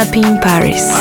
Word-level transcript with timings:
Happy 0.00 0.22
in 0.22 0.38
Paris. 0.40 0.99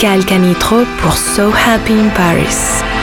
Michael 0.00 0.24
Canitrot 0.26 0.86
pour 0.98 1.16
So 1.16 1.50
Happy 1.50 1.94
in 1.94 2.08
Paris. 2.10 2.97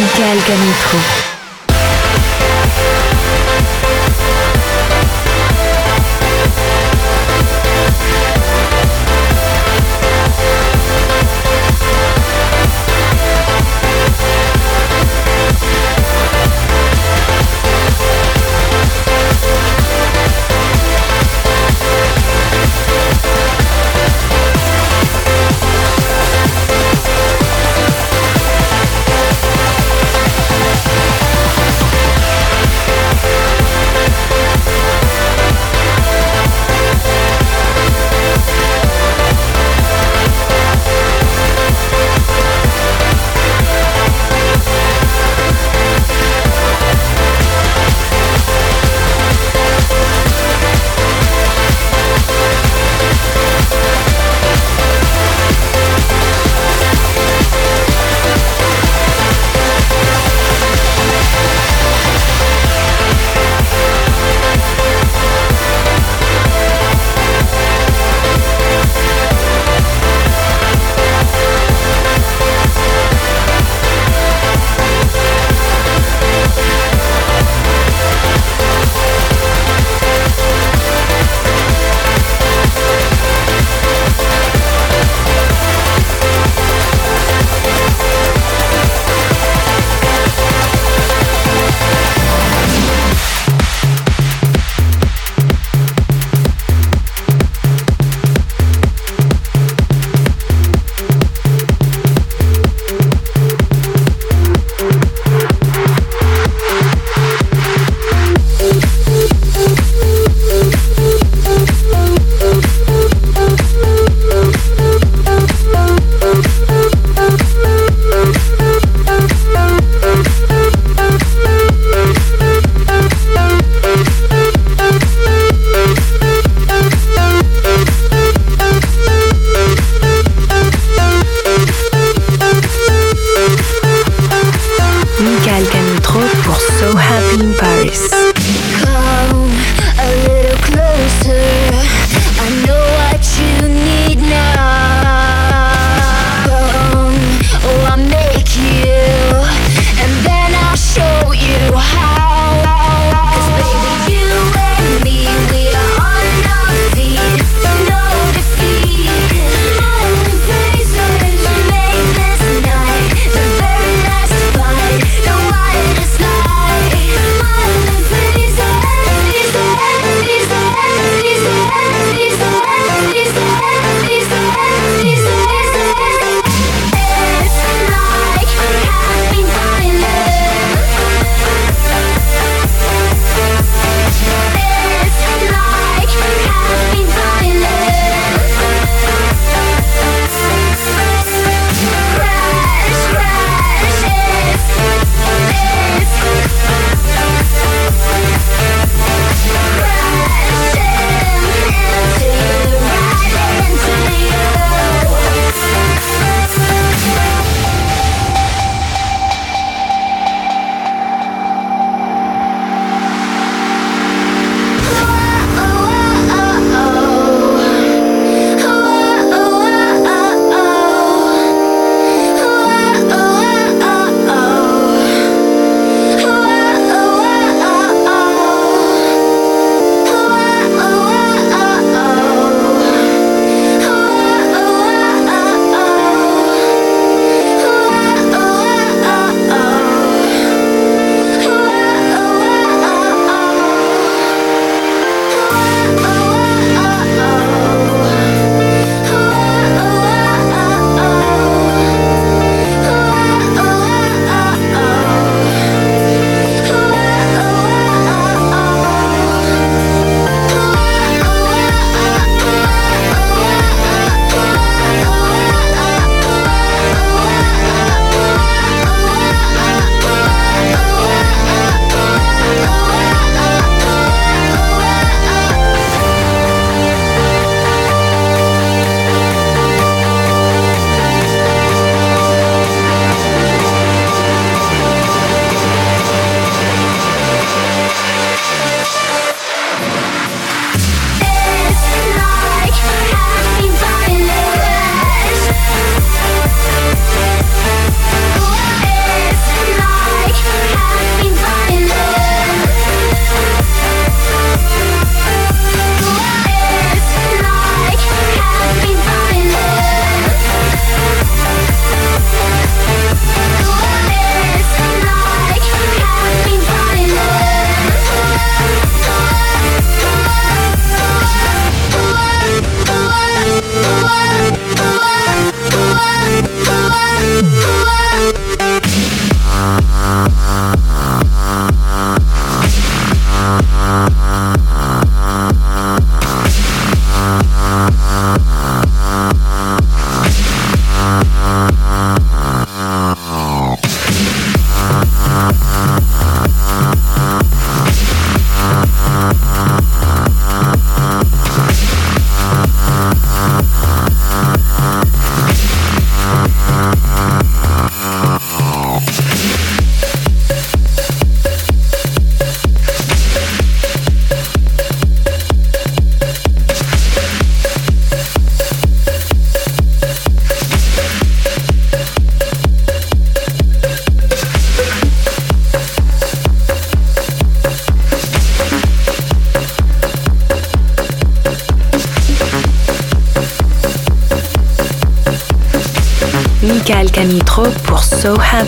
Michael 0.00 0.40
Canitro. 0.46 1.29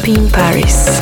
In 0.05 0.29
Paris. 0.31 1.02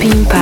So 0.00 0.39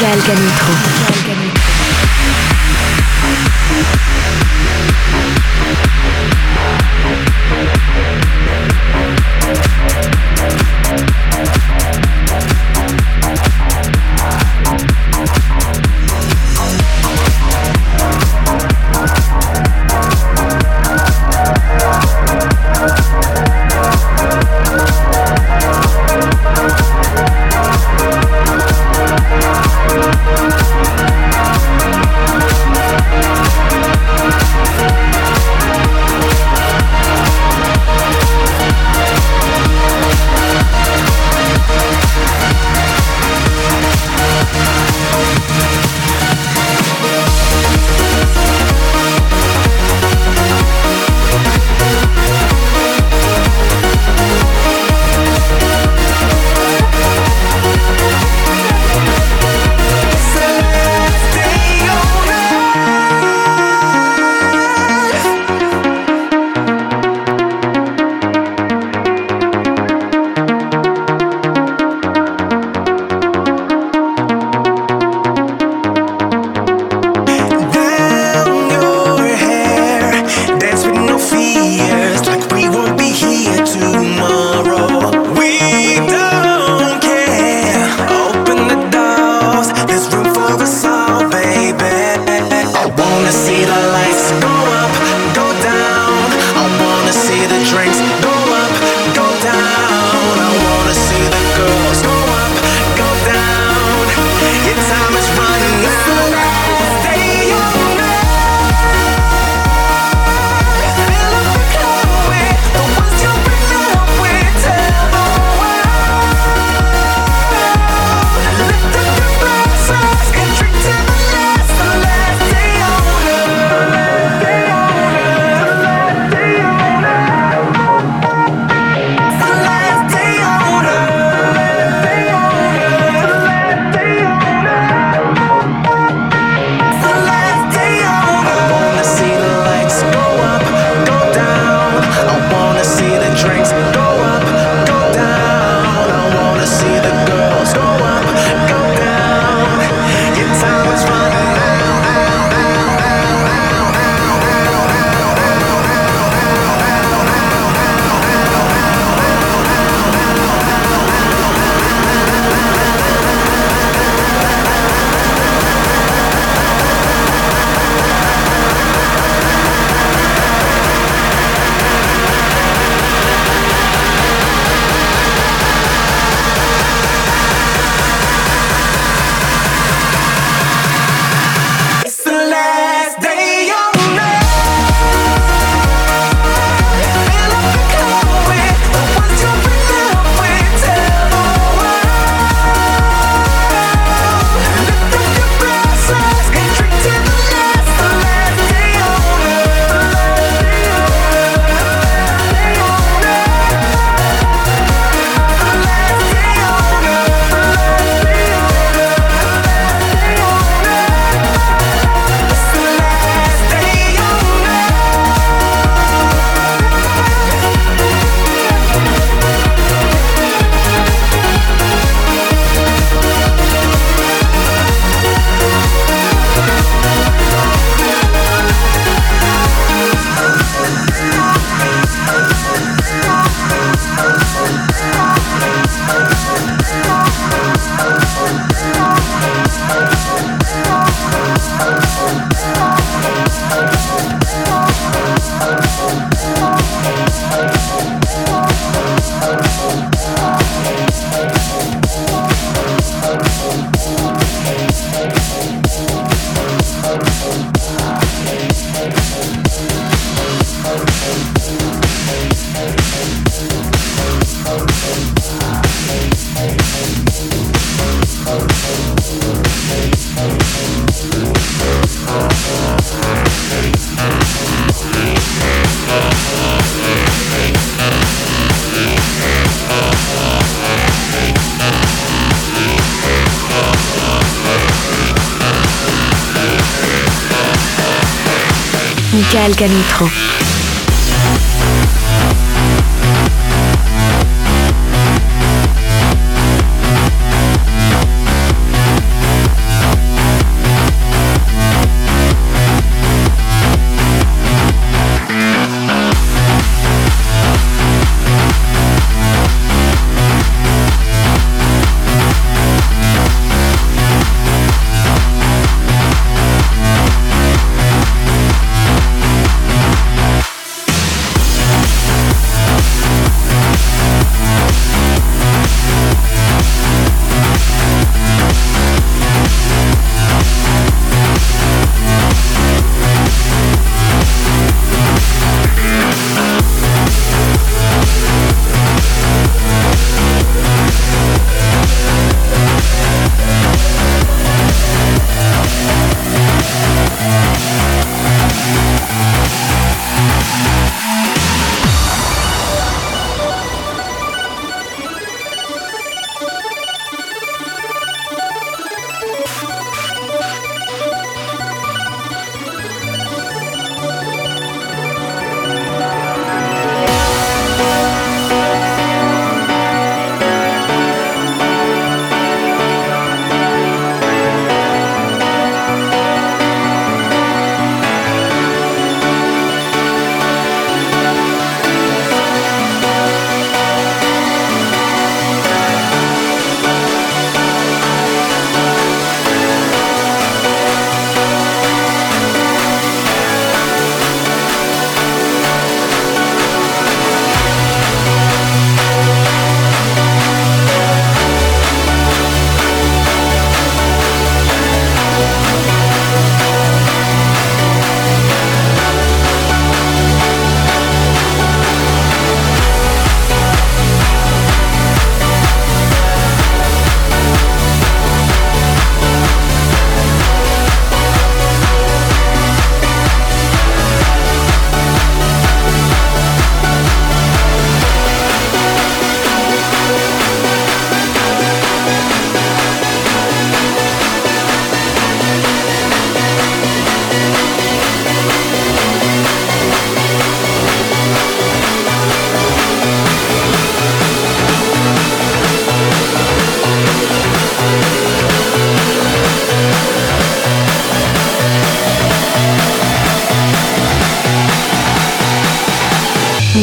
Michael 0.00 0.22
Canitro. 0.22 1.19
Michael 289.80 289.88
Canitrot. 289.88 290.39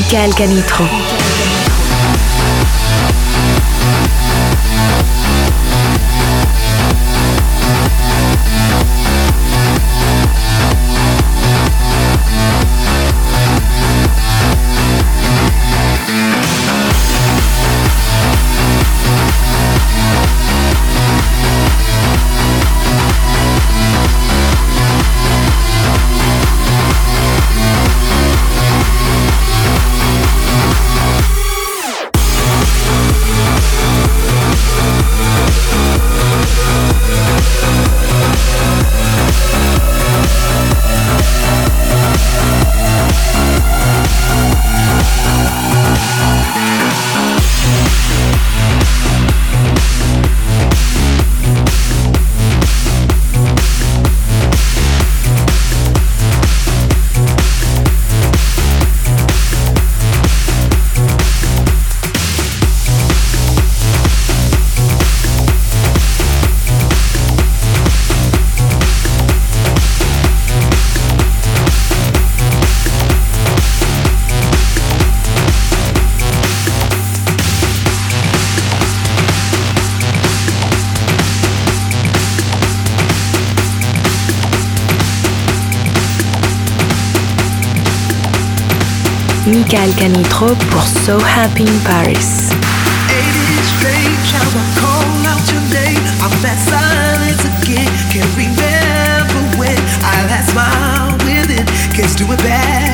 Michael 0.08 0.32
Canitro. 0.36 1.17
Canitrot 89.98 90.56
pour 90.70 90.84
So 90.84 91.20
Happy 91.20 91.64
in 91.64 91.80
Paris. 91.84 92.52
do 102.18 102.26
it 102.34 102.40
bad, 102.40 102.87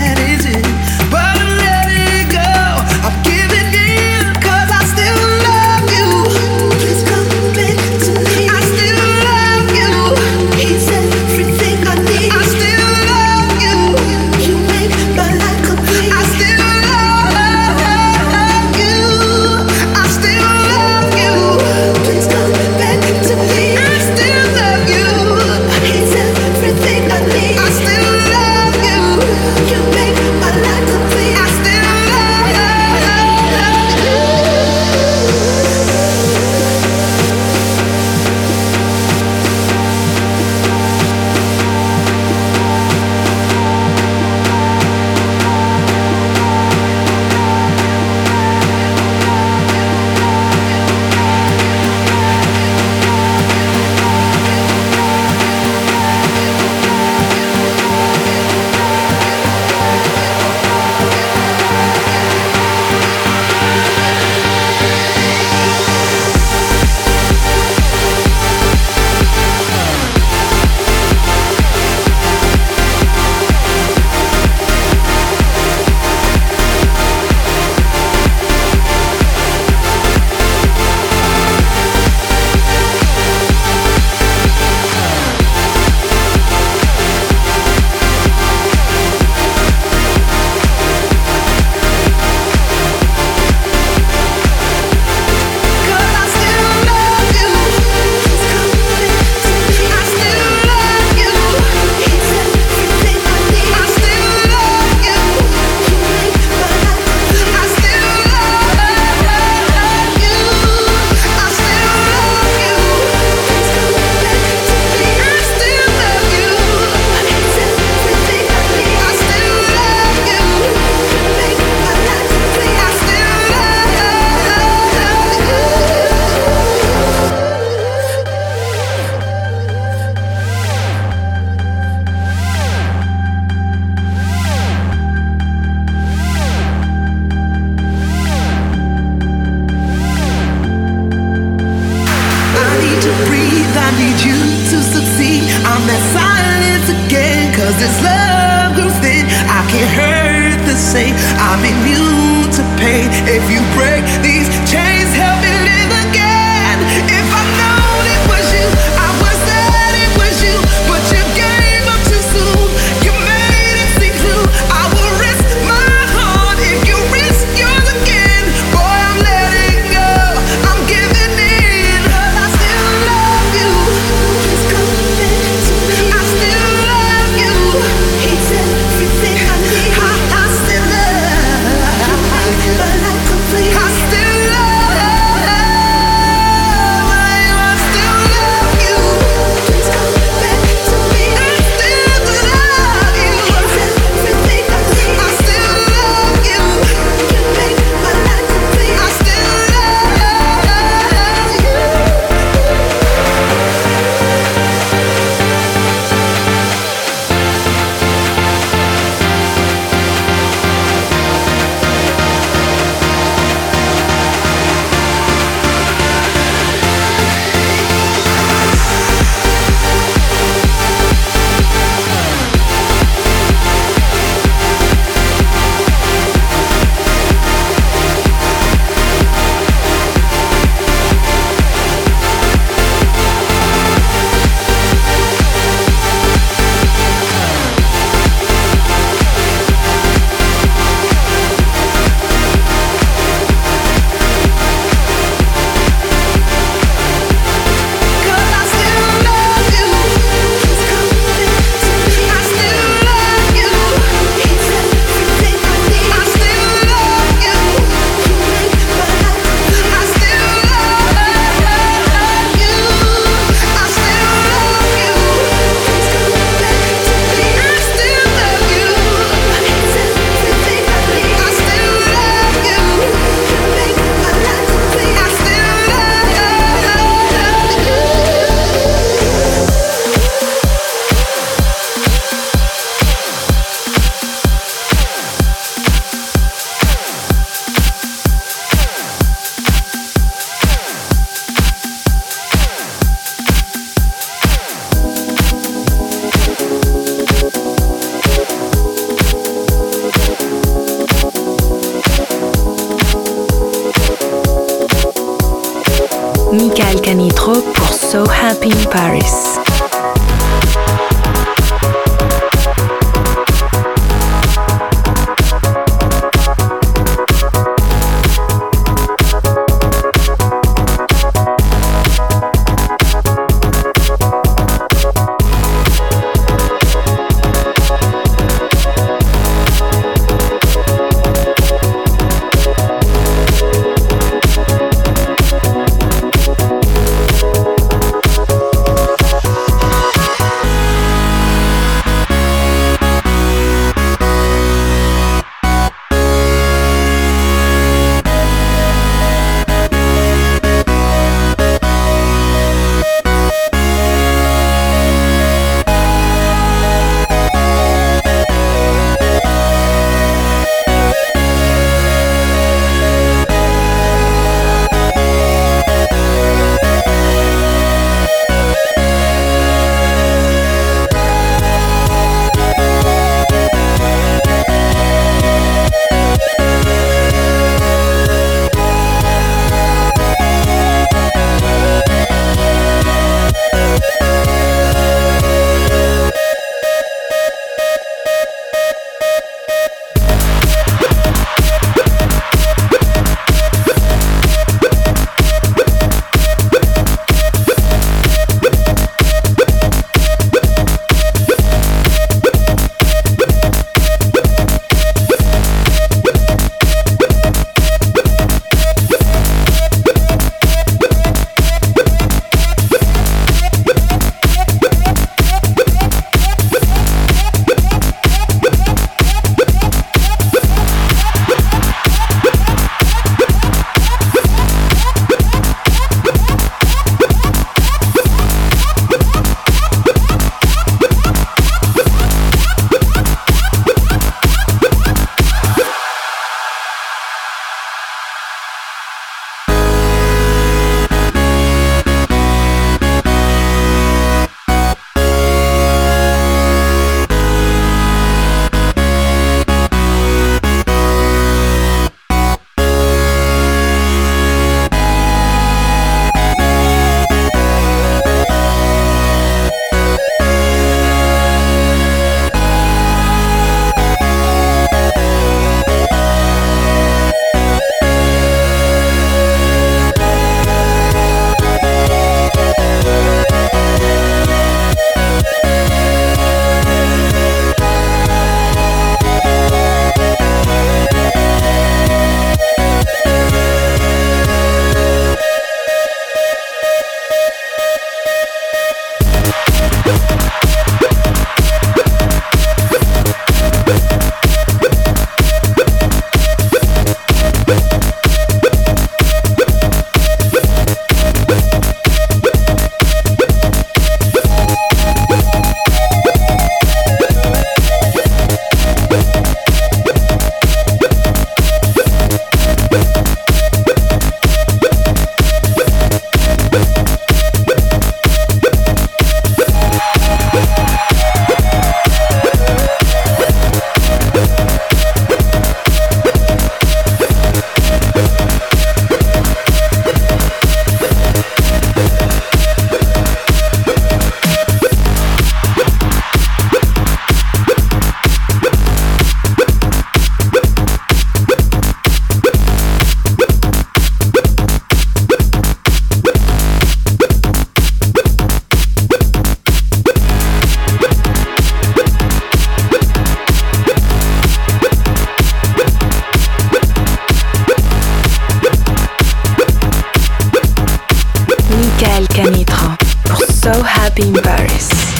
Michael 562.04 562.28
Canitrot 562.28 563.01
So 563.49 563.72
Happy 563.82 564.28
in 564.28 564.34
Paris. 564.34 565.12